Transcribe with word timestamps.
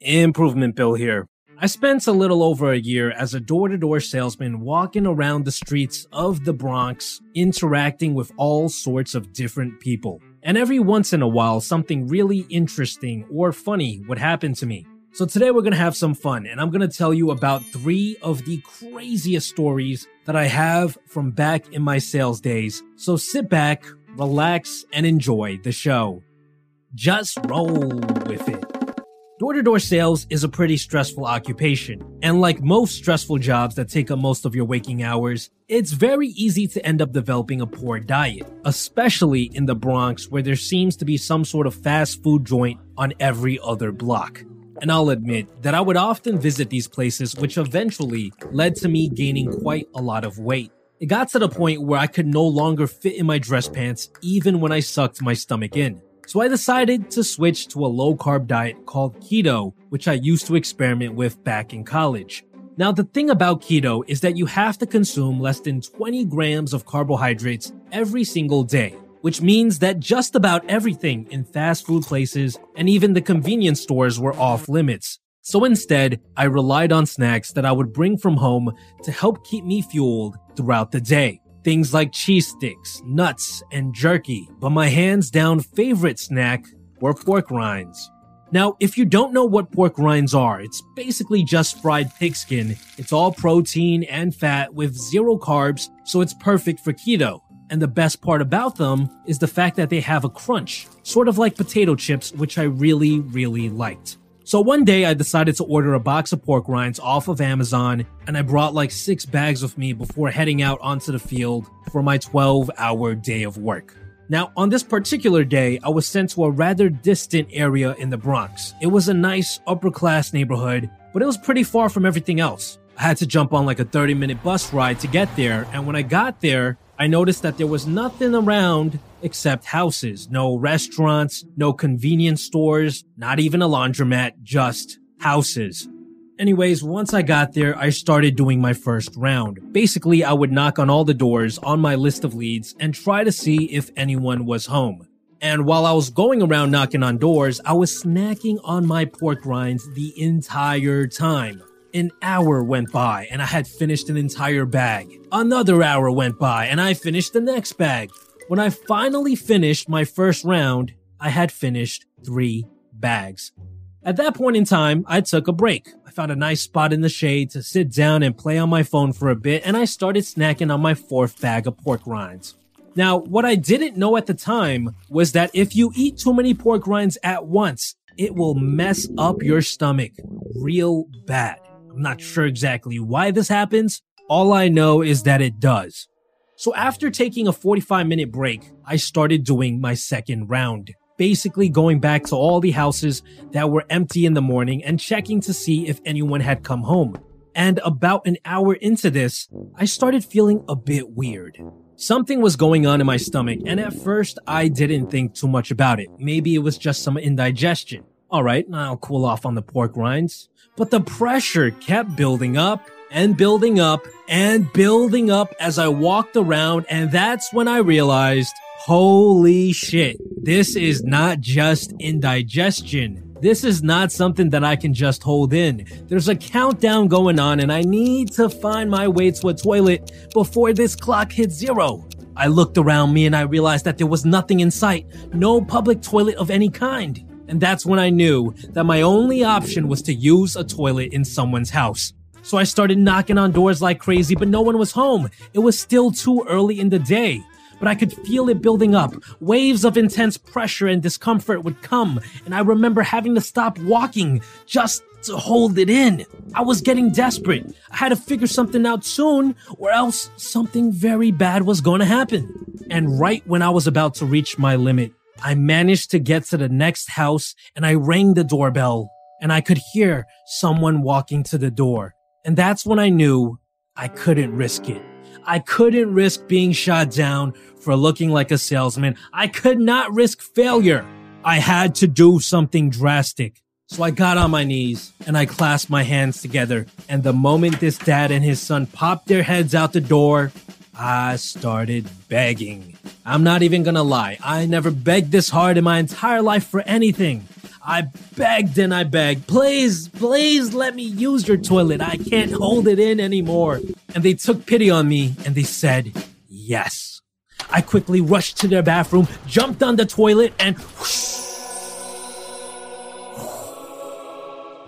Improvement 0.00 0.76
Pill 0.76 0.94
here. 0.94 1.26
I 1.58 1.66
spent 1.66 2.06
a 2.06 2.12
little 2.12 2.42
over 2.42 2.70
a 2.70 2.78
year 2.78 3.10
as 3.12 3.32
a 3.32 3.40
door 3.40 3.68
to 3.68 3.78
door 3.78 3.98
salesman 3.98 4.60
walking 4.60 5.06
around 5.06 5.44
the 5.44 5.52
streets 5.52 6.06
of 6.12 6.44
the 6.44 6.52
Bronx, 6.52 7.22
interacting 7.34 8.12
with 8.12 8.30
all 8.36 8.68
sorts 8.68 9.14
of 9.14 9.32
different 9.32 9.80
people. 9.80 10.20
And 10.42 10.58
every 10.58 10.78
once 10.78 11.14
in 11.14 11.22
a 11.22 11.28
while, 11.28 11.62
something 11.62 12.08
really 12.08 12.40
interesting 12.50 13.26
or 13.32 13.52
funny 13.52 14.02
would 14.06 14.18
happen 14.18 14.52
to 14.54 14.66
me. 14.66 14.86
So 15.12 15.24
today 15.24 15.50
we're 15.50 15.62
gonna 15.62 15.76
have 15.76 15.96
some 15.96 16.14
fun, 16.14 16.46
and 16.46 16.60
I'm 16.60 16.70
gonna 16.70 16.88
tell 16.88 17.14
you 17.14 17.30
about 17.30 17.64
three 17.64 18.18
of 18.20 18.44
the 18.44 18.58
craziest 18.58 19.48
stories 19.48 20.06
that 20.26 20.36
I 20.36 20.44
have 20.44 20.98
from 21.06 21.30
back 21.30 21.72
in 21.72 21.80
my 21.80 21.96
sales 21.96 22.38
days. 22.38 22.82
So 22.96 23.16
sit 23.16 23.48
back, 23.48 23.86
relax, 24.16 24.84
and 24.92 25.06
enjoy 25.06 25.58
the 25.62 25.72
show. 25.72 26.22
Just 26.94 27.38
roll 27.46 27.88
with 28.26 28.46
it. 28.46 28.55
Door 29.38 29.52
to 29.52 29.62
door 29.62 29.78
sales 29.78 30.26
is 30.30 30.44
a 30.44 30.48
pretty 30.48 30.78
stressful 30.78 31.26
occupation, 31.26 32.02
and 32.22 32.40
like 32.40 32.62
most 32.62 32.94
stressful 32.94 33.36
jobs 33.36 33.74
that 33.74 33.90
take 33.90 34.10
up 34.10 34.18
most 34.18 34.46
of 34.46 34.54
your 34.54 34.64
waking 34.64 35.02
hours, 35.02 35.50
it's 35.68 35.92
very 35.92 36.28
easy 36.28 36.66
to 36.68 36.86
end 36.86 37.02
up 37.02 37.12
developing 37.12 37.60
a 37.60 37.66
poor 37.66 38.00
diet, 38.00 38.50
especially 38.64 39.42
in 39.42 39.66
the 39.66 39.74
Bronx 39.74 40.30
where 40.30 40.40
there 40.40 40.56
seems 40.56 40.96
to 40.96 41.04
be 41.04 41.18
some 41.18 41.44
sort 41.44 41.66
of 41.66 41.74
fast 41.74 42.22
food 42.22 42.46
joint 42.46 42.80
on 42.96 43.12
every 43.20 43.58
other 43.62 43.92
block. 43.92 44.42
And 44.80 44.90
I'll 44.90 45.10
admit 45.10 45.62
that 45.62 45.74
I 45.74 45.82
would 45.82 45.98
often 45.98 46.38
visit 46.38 46.70
these 46.70 46.88
places, 46.88 47.36
which 47.36 47.58
eventually 47.58 48.32
led 48.52 48.74
to 48.76 48.88
me 48.88 49.10
gaining 49.10 49.52
quite 49.52 49.86
a 49.94 50.00
lot 50.00 50.24
of 50.24 50.38
weight. 50.38 50.72
It 50.98 51.06
got 51.06 51.28
to 51.32 51.38
the 51.38 51.50
point 51.50 51.82
where 51.82 52.00
I 52.00 52.06
could 52.06 52.26
no 52.26 52.42
longer 52.42 52.86
fit 52.86 53.16
in 53.16 53.26
my 53.26 53.36
dress 53.36 53.68
pants 53.68 54.08
even 54.22 54.60
when 54.60 54.72
I 54.72 54.80
sucked 54.80 55.20
my 55.20 55.34
stomach 55.34 55.76
in. 55.76 56.00
So 56.26 56.40
I 56.40 56.48
decided 56.48 57.08
to 57.12 57.22
switch 57.22 57.68
to 57.68 57.86
a 57.86 57.86
low 57.86 58.16
carb 58.16 58.48
diet 58.48 58.84
called 58.84 59.20
keto, 59.20 59.72
which 59.90 60.08
I 60.08 60.14
used 60.14 60.48
to 60.48 60.56
experiment 60.56 61.14
with 61.14 61.42
back 61.44 61.72
in 61.72 61.84
college. 61.84 62.44
Now, 62.76 62.90
the 62.90 63.04
thing 63.04 63.30
about 63.30 63.62
keto 63.62 64.02
is 64.08 64.22
that 64.22 64.36
you 64.36 64.46
have 64.46 64.76
to 64.78 64.86
consume 64.86 65.38
less 65.38 65.60
than 65.60 65.80
20 65.80 66.24
grams 66.24 66.74
of 66.74 66.84
carbohydrates 66.84 67.72
every 67.92 68.24
single 68.24 68.64
day, 68.64 68.96
which 69.20 69.40
means 69.40 69.78
that 69.78 70.00
just 70.00 70.34
about 70.34 70.68
everything 70.68 71.28
in 71.30 71.44
fast 71.44 71.86
food 71.86 72.02
places 72.02 72.58
and 72.74 72.88
even 72.88 73.12
the 73.12 73.22
convenience 73.22 73.80
stores 73.80 74.18
were 74.18 74.34
off 74.34 74.68
limits. 74.68 75.20
So 75.42 75.64
instead, 75.64 76.20
I 76.36 76.46
relied 76.46 76.90
on 76.90 77.06
snacks 77.06 77.52
that 77.52 77.64
I 77.64 77.70
would 77.70 77.92
bring 77.92 78.18
from 78.18 78.38
home 78.38 78.72
to 79.04 79.12
help 79.12 79.46
keep 79.46 79.64
me 79.64 79.80
fueled 79.80 80.36
throughout 80.56 80.90
the 80.90 81.00
day 81.00 81.40
things 81.66 81.92
like 81.92 82.12
cheese 82.12 82.46
sticks, 82.46 83.02
nuts, 83.04 83.60
and 83.72 83.92
jerky, 83.92 84.48
but 84.60 84.70
my 84.70 84.86
hands 84.86 85.32
down 85.32 85.58
favorite 85.58 86.16
snack 86.16 86.64
were 87.00 87.12
pork 87.12 87.50
rinds. 87.50 88.08
Now, 88.52 88.76
if 88.78 88.96
you 88.96 89.04
don't 89.04 89.32
know 89.32 89.44
what 89.44 89.72
pork 89.72 89.98
rinds 89.98 90.32
are, 90.32 90.60
it's 90.60 90.80
basically 90.94 91.42
just 91.42 91.82
fried 91.82 92.14
pig 92.20 92.36
skin. 92.36 92.76
It's 92.98 93.12
all 93.12 93.32
protein 93.32 94.04
and 94.04 94.32
fat 94.32 94.74
with 94.74 94.94
zero 94.94 95.36
carbs, 95.36 95.88
so 96.04 96.20
it's 96.20 96.34
perfect 96.34 96.78
for 96.78 96.92
keto. 96.92 97.40
And 97.68 97.82
the 97.82 97.88
best 97.88 98.22
part 98.22 98.40
about 98.40 98.76
them 98.76 99.10
is 99.26 99.40
the 99.40 99.48
fact 99.48 99.74
that 99.74 99.90
they 99.90 100.00
have 100.02 100.24
a 100.24 100.30
crunch, 100.30 100.86
sort 101.02 101.26
of 101.26 101.36
like 101.36 101.56
potato 101.56 101.96
chips, 101.96 102.30
which 102.30 102.58
I 102.58 102.62
really, 102.62 103.18
really 103.18 103.68
liked. 103.70 104.18
So 104.46 104.60
one 104.60 104.84
day 104.84 105.06
I 105.06 105.12
decided 105.12 105.56
to 105.56 105.64
order 105.64 105.94
a 105.94 105.98
box 105.98 106.32
of 106.32 106.40
pork 106.40 106.68
rinds 106.68 107.00
off 107.00 107.26
of 107.26 107.40
Amazon 107.40 108.06
and 108.28 108.38
I 108.38 108.42
brought 108.42 108.74
like 108.74 108.92
six 108.92 109.26
bags 109.26 109.60
with 109.60 109.76
me 109.76 109.92
before 109.92 110.30
heading 110.30 110.62
out 110.62 110.78
onto 110.82 111.10
the 111.10 111.18
field 111.18 111.66
for 111.90 112.00
my 112.00 112.16
12 112.16 112.70
hour 112.78 113.16
day 113.16 113.42
of 113.42 113.58
work. 113.58 113.96
Now, 114.28 114.52
on 114.56 114.68
this 114.68 114.84
particular 114.84 115.42
day, 115.42 115.80
I 115.82 115.88
was 115.88 116.06
sent 116.06 116.30
to 116.30 116.44
a 116.44 116.50
rather 116.50 116.88
distant 116.88 117.48
area 117.50 117.94
in 117.94 118.08
the 118.08 118.16
Bronx. 118.16 118.72
It 118.80 118.86
was 118.86 119.08
a 119.08 119.14
nice 119.14 119.58
upper 119.66 119.90
class 119.90 120.32
neighborhood, 120.32 120.88
but 121.12 121.22
it 121.22 121.26
was 121.26 121.38
pretty 121.38 121.64
far 121.64 121.88
from 121.88 122.06
everything 122.06 122.38
else. 122.38 122.78
I 122.96 123.02
had 123.02 123.16
to 123.16 123.26
jump 123.26 123.52
on 123.52 123.66
like 123.66 123.80
a 123.80 123.84
30 123.84 124.14
minute 124.14 124.44
bus 124.44 124.72
ride 124.72 125.00
to 125.00 125.08
get 125.08 125.34
there, 125.34 125.66
and 125.72 125.88
when 125.88 125.96
I 125.96 126.02
got 126.02 126.40
there, 126.40 126.78
I 127.00 127.08
noticed 127.08 127.42
that 127.42 127.58
there 127.58 127.66
was 127.66 127.88
nothing 127.88 128.32
around 128.32 129.00
except 129.26 129.64
houses. 129.64 130.30
No 130.30 130.56
restaurants, 130.56 131.44
no 131.56 131.72
convenience 131.72 132.44
stores, 132.44 133.04
not 133.16 133.40
even 133.40 133.60
a 133.60 133.68
laundromat, 133.68 134.42
just 134.44 135.00
houses. 135.18 135.88
Anyways, 136.38 136.84
once 136.84 137.12
I 137.12 137.22
got 137.22 137.54
there, 137.54 137.76
I 137.76 137.90
started 137.90 138.36
doing 138.36 138.60
my 138.60 138.72
first 138.72 139.10
round. 139.16 139.72
Basically, 139.72 140.22
I 140.22 140.32
would 140.32 140.52
knock 140.52 140.78
on 140.78 140.88
all 140.88 141.04
the 141.04 141.12
doors 141.12 141.58
on 141.58 141.80
my 141.80 141.96
list 141.96 142.22
of 142.24 142.34
leads 142.34 142.76
and 142.78 142.94
try 142.94 143.24
to 143.24 143.32
see 143.32 143.64
if 143.64 143.90
anyone 143.96 144.46
was 144.46 144.66
home. 144.66 145.08
And 145.40 145.66
while 145.66 145.86
I 145.86 145.92
was 145.92 146.10
going 146.10 146.40
around 146.40 146.70
knocking 146.70 147.02
on 147.02 147.18
doors, 147.18 147.60
I 147.64 147.72
was 147.72 148.02
snacking 148.02 148.58
on 148.62 148.86
my 148.86 149.06
pork 149.06 149.44
rinds 149.44 149.92
the 149.94 150.12
entire 150.22 151.08
time. 151.08 151.62
An 151.92 152.12
hour 152.22 152.62
went 152.62 152.92
by 152.92 153.26
and 153.30 153.42
I 153.42 153.46
had 153.46 153.66
finished 153.66 154.08
an 154.08 154.16
entire 154.16 154.66
bag. 154.66 155.08
Another 155.32 155.82
hour 155.82 156.12
went 156.12 156.38
by 156.38 156.66
and 156.66 156.80
I 156.80 156.94
finished 156.94 157.32
the 157.32 157.40
next 157.40 157.72
bag. 157.72 158.10
When 158.48 158.60
I 158.60 158.70
finally 158.70 159.34
finished 159.34 159.88
my 159.88 160.04
first 160.04 160.44
round, 160.44 160.94
I 161.18 161.30
had 161.30 161.50
finished 161.50 162.06
three 162.24 162.64
bags. 162.92 163.50
At 164.04 164.16
that 164.18 164.36
point 164.36 164.56
in 164.56 164.64
time, 164.64 165.04
I 165.08 165.20
took 165.20 165.48
a 165.48 165.52
break. 165.52 165.88
I 166.06 166.12
found 166.12 166.30
a 166.30 166.36
nice 166.36 166.60
spot 166.60 166.92
in 166.92 167.00
the 167.00 167.08
shade 167.08 167.50
to 167.50 167.62
sit 167.62 167.92
down 167.92 168.22
and 168.22 168.38
play 168.38 168.56
on 168.56 168.70
my 168.70 168.84
phone 168.84 169.12
for 169.12 169.30
a 169.30 169.34
bit, 169.34 169.66
and 169.66 169.76
I 169.76 169.84
started 169.84 170.22
snacking 170.22 170.72
on 170.72 170.80
my 170.80 170.94
fourth 170.94 171.40
bag 171.40 171.66
of 171.66 171.76
pork 171.78 172.02
rinds. 172.06 172.54
Now, 172.94 173.16
what 173.16 173.44
I 173.44 173.56
didn't 173.56 173.96
know 173.96 174.16
at 174.16 174.26
the 174.26 174.34
time 174.34 174.94
was 175.10 175.32
that 175.32 175.50
if 175.52 175.74
you 175.74 175.90
eat 175.96 176.16
too 176.16 176.32
many 176.32 176.54
pork 176.54 176.86
rinds 176.86 177.18
at 177.24 177.46
once, 177.46 177.96
it 178.16 178.36
will 178.36 178.54
mess 178.54 179.08
up 179.18 179.42
your 179.42 179.60
stomach 179.60 180.12
real 180.54 181.06
bad. 181.26 181.58
I'm 181.90 182.00
not 182.00 182.20
sure 182.20 182.46
exactly 182.46 183.00
why 183.00 183.32
this 183.32 183.48
happens. 183.48 184.02
All 184.28 184.52
I 184.52 184.68
know 184.68 185.02
is 185.02 185.24
that 185.24 185.42
it 185.42 185.58
does. 185.58 186.06
So 186.56 186.74
after 186.74 187.10
taking 187.10 187.46
a 187.46 187.52
45 187.52 188.06
minute 188.06 188.32
break, 188.32 188.70
I 188.84 188.96
started 188.96 189.44
doing 189.44 189.80
my 189.80 189.94
second 189.94 190.48
round. 190.48 190.94
Basically 191.18 191.68
going 191.68 192.00
back 192.00 192.24
to 192.24 192.36
all 192.36 192.60
the 192.60 192.70
houses 192.70 193.22
that 193.52 193.70
were 193.70 193.84
empty 193.90 194.26
in 194.26 194.34
the 194.34 194.42
morning 194.42 194.82
and 194.82 194.98
checking 194.98 195.40
to 195.42 195.52
see 195.52 195.86
if 195.86 196.00
anyone 196.04 196.40
had 196.40 196.62
come 196.62 196.82
home. 196.82 197.16
And 197.54 197.80
about 197.84 198.26
an 198.26 198.36
hour 198.44 198.74
into 198.74 199.10
this, 199.10 199.48
I 199.74 199.86
started 199.86 200.24
feeling 200.24 200.64
a 200.68 200.76
bit 200.76 201.10
weird. 201.10 201.58
Something 201.96 202.42
was 202.42 202.56
going 202.56 202.86
on 202.86 203.00
in 203.00 203.06
my 203.06 203.16
stomach, 203.16 203.60
and 203.64 203.80
at 203.80 203.94
first 203.94 204.38
I 204.46 204.68
didn't 204.68 205.10
think 205.10 205.34
too 205.34 205.48
much 205.48 205.70
about 205.70 205.98
it. 205.98 206.08
Maybe 206.18 206.54
it 206.54 206.58
was 206.58 206.76
just 206.76 207.02
some 207.02 207.16
indigestion. 207.16 208.04
Alright, 208.30 208.66
I'll 208.72 208.98
cool 208.98 209.24
off 209.24 209.46
on 209.46 209.54
the 209.54 209.62
pork 209.62 209.96
rinds. 209.96 210.50
But 210.76 210.90
the 210.90 211.00
pressure 211.00 211.70
kept 211.70 212.16
building 212.16 212.58
up 212.58 212.86
and 213.16 213.34
building 213.34 213.80
up 213.80 214.06
and 214.28 214.70
building 214.74 215.30
up 215.30 215.54
as 215.58 215.78
I 215.78 215.88
walked 215.88 216.36
around. 216.36 216.84
And 216.90 217.10
that's 217.10 217.50
when 217.50 217.66
I 217.66 217.78
realized, 217.78 218.54
holy 218.78 219.72
shit, 219.72 220.18
this 220.44 220.76
is 220.76 221.02
not 221.02 221.40
just 221.40 221.94
indigestion. 221.98 223.22
This 223.40 223.64
is 223.64 223.82
not 223.82 224.12
something 224.12 224.50
that 224.50 224.64
I 224.64 224.76
can 224.76 224.92
just 224.92 225.22
hold 225.22 225.54
in. 225.54 225.86
There's 226.08 226.28
a 226.28 226.36
countdown 226.36 227.08
going 227.08 227.40
on 227.40 227.58
and 227.60 227.72
I 227.72 227.80
need 227.82 228.32
to 228.32 228.50
find 228.50 228.90
my 228.90 229.08
way 229.08 229.30
to 229.30 229.48
a 229.48 229.54
toilet 229.54 230.28
before 230.34 230.74
this 230.74 230.94
clock 230.94 231.32
hits 231.32 231.54
zero. 231.54 232.06
I 232.36 232.48
looked 232.48 232.76
around 232.76 233.14
me 233.14 233.24
and 233.24 233.34
I 233.34 233.42
realized 233.42 233.86
that 233.86 233.96
there 233.96 234.06
was 234.06 234.26
nothing 234.26 234.60
in 234.60 234.70
sight. 234.70 235.06
No 235.32 235.62
public 235.62 236.02
toilet 236.02 236.36
of 236.36 236.50
any 236.50 236.68
kind. 236.68 237.22
And 237.48 237.60
that's 237.60 237.86
when 237.86 237.98
I 237.98 238.10
knew 238.10 238.52
that 238.70 238.84
my 238.84 239.00
only 239.00 239.42
option 239.42 239.88
was 239.88 240.02
to 240.02 240.12
use 240.12 240.54
a 240.54 240.64
toilet 240.64 241.12
in 241.12 241.24
someone's 241.24 241.70
house. 241.70 242.12
So 242.46 242.58
I 242.58 242.62
started 242.62 242.98
knocking 242.98 243.38
on 243.38 243.50
doors 243.50 243.82
like 243.82 243.98
crazy, 243.98 244.36
but 244.36 244.46
no 244.46 244.60
one 244.60 244.78
was 244.78 244.92
home. 244.92 245.30
It 245.52 245.58
was 245.58 245.76
still 245.76 246.12
too 246.12 246.46
early 246.48 246.78
in 246.78 246.90
the 246.90 247.00
day. 247.00 247.42
But 247.80 247.88
I 247.88 247.96
could 247.96 248.12
feel 248.12 248.48
it 248.48 248.62
building 248.62 248.94
up. 248.94 249.14
Waves 249.40 249.84
of 249.84 249.96
intense 249.96 250.38
pressure 250.38 250.86
and 250.86 251.02
discomfort 251.02 251.64
would 251.64 251.82
come, 251.82 252.20
and 252.44 252.54
I 252.54 252.60
remember 252.60 253.02
having 253.02 253.34
to 253.34 253.40
stop 253.40 253.80
walking 253.80 254.42
just 254.64 255.02
to 255.24 255.36
hold 255.36 255.76
it 255.76 255.90
in. 255.90 256.24
I 256.54 256.62
was 256.62 256.80
getting 256.80 257.10
desperate. 257.10 257.66
I 257.90 257.96
had 257.96 258.10
to 258.10 258.16
figure 258.16 258.46
something 258.46 258.86
out 258.86 259.04
soon, 259.04 259.56
or 259.76 259.90
else 259.90 260.30
something 260.36 260.92
very 260.92 261.32
bad 261.32 261.64
was 261.64 261.80
going 261.80 261.98
to 261.98 262.06
happen. 262.06 262.48
And 262.92 263.18
right 263.18 263.44
when 263.48 263.60
I 263.60 263.70
was 263.70 263.88
about 263.88 264.14
to 264.14 264.24
reach 264.24 264.56
my 264.56 264.76
limit, 264.76 265.10
I 265.42 265.56
managed 265.56 266.12
to 266.12 266.20
get 266.20 266.44
to 266.44 266.56
the 266.56 266.68
next 266.68 267.10
house 267.10 267.56
and 267.74 267.84
I 267.84 267.94
rang 267.94 268.34
the 268.34 268.44
doorbell 268.44 269.10
and 269.40 269.52
I 269.52 269.60
could 269.60 269.80
hear 269.92 270.28
someone 270.46 271.02
walking 271.02 271.42
to 271.42 271.58
the 271.58 271.72
door. 271.72 272.15
And 272.46 272.56
that's 272.56 272.86
when 272.86 273.00
I 273.00 273.08
knew 273.08 273.58
I 273.96 274.06
couldn't 274.06 274.56
risk 274.56 274.88
it. 274.88 275.02
I 275.44 275.58
couldn't 275.58 276.14
risk 276.14 276.46
being 276.46 276.70
shot 276.70 277.10
down 277.10 277.54
for 277.80 277.96
looking 277.96 278.30
like 278.30 278.52
a 278.52 278.58
salesman. 278.58 279.16
I 279.32 279.48
could 279.48 279.80
not 279.80 280.14
risk 280.14 280.40
failure. 280.40 281.04
I 281.44 281.58
had 281.58 281.96
to 281.96 282.06
do 282.06 282.38
something 282.38 282.88
drastic. 282.88 283.62
So 283.88 284.04
I 284.04 284.12
got 284.12 284.38
on 284.38 284.52
my 284.52 284.62
knees 284.62 285.12
and 285.26 285.36
I 285.36 285.46
clasped 285.46 285.90
my 285.90 286.04
hands 286.04 286.40
together. 286.40 286.86
And 287.08 287.24
the 287.24 287.32
moment 287.32 287.80
this 287.80 287.98
dad 287.98 288.30
and 288.30 288.44
his 288.44 288.60
son 288.60 288.86
popped 288.86 289.26
their 289.26 289.42
heads 289.42 289.74
out 289.74 289.92
the 289.92 290.00
door, 290.00 290.52
I 290.96 291.36
started 291.36 292.08
begging. 292.28 292.96
I'm 293.24 293.42
not 293.42 293.64
even 293.64 293.82
gonna 293.82 294.04
lie, 294.04 294.38
I 294.42 294.66
never 294.66 294.92
begged 294.92 295.32
this 295.32 295.50
hard 295.50 295.78
in 295.78 295.84
my 295.84 295.98
entire 295.98 296.42
life 296.42 296.66
for 296.66 296.80
anything. 296.82 297.48
I 297.88 298.08
begged 298.36 298.78
and 298.78 298.92
I 298.92 299.04
begged, 299.04 299.46
please, 299.46 300.08
please 300.08 300.74
let 300.74 300.96
me 300.96 301.04
use 301.04 301.46
your 301.46 301.56
toilet. 301.56 302.00
I 302.00 302.16
can't 302.16 302.50
hold 302.50 302.88
it 302.88 302.98
in 302.98 303.20
anymore. 303.20 303.80
And 304.12 304.24
they 304.24 304.34
took 304.34 304.66
pity 304.66 304.90
on 304.90 305.08
me 305.08 305.36
and 305.44 305.54
they 305.54 305.62
said, 305.62 306.12
yes. 306.48 307.20
I 307.70 307.82
quickly 307.82 308.20
rushed 308.20 308.58
to 308.58 308.68
their 308.68 308.82
bathroom, 308.82 309.28
jumped 309.46 309.84
on 309.84 309.94
the 309.94 310.04
toilet, 310.04 310.52
and 310.58 310.76
whoosh, 310.76 311.36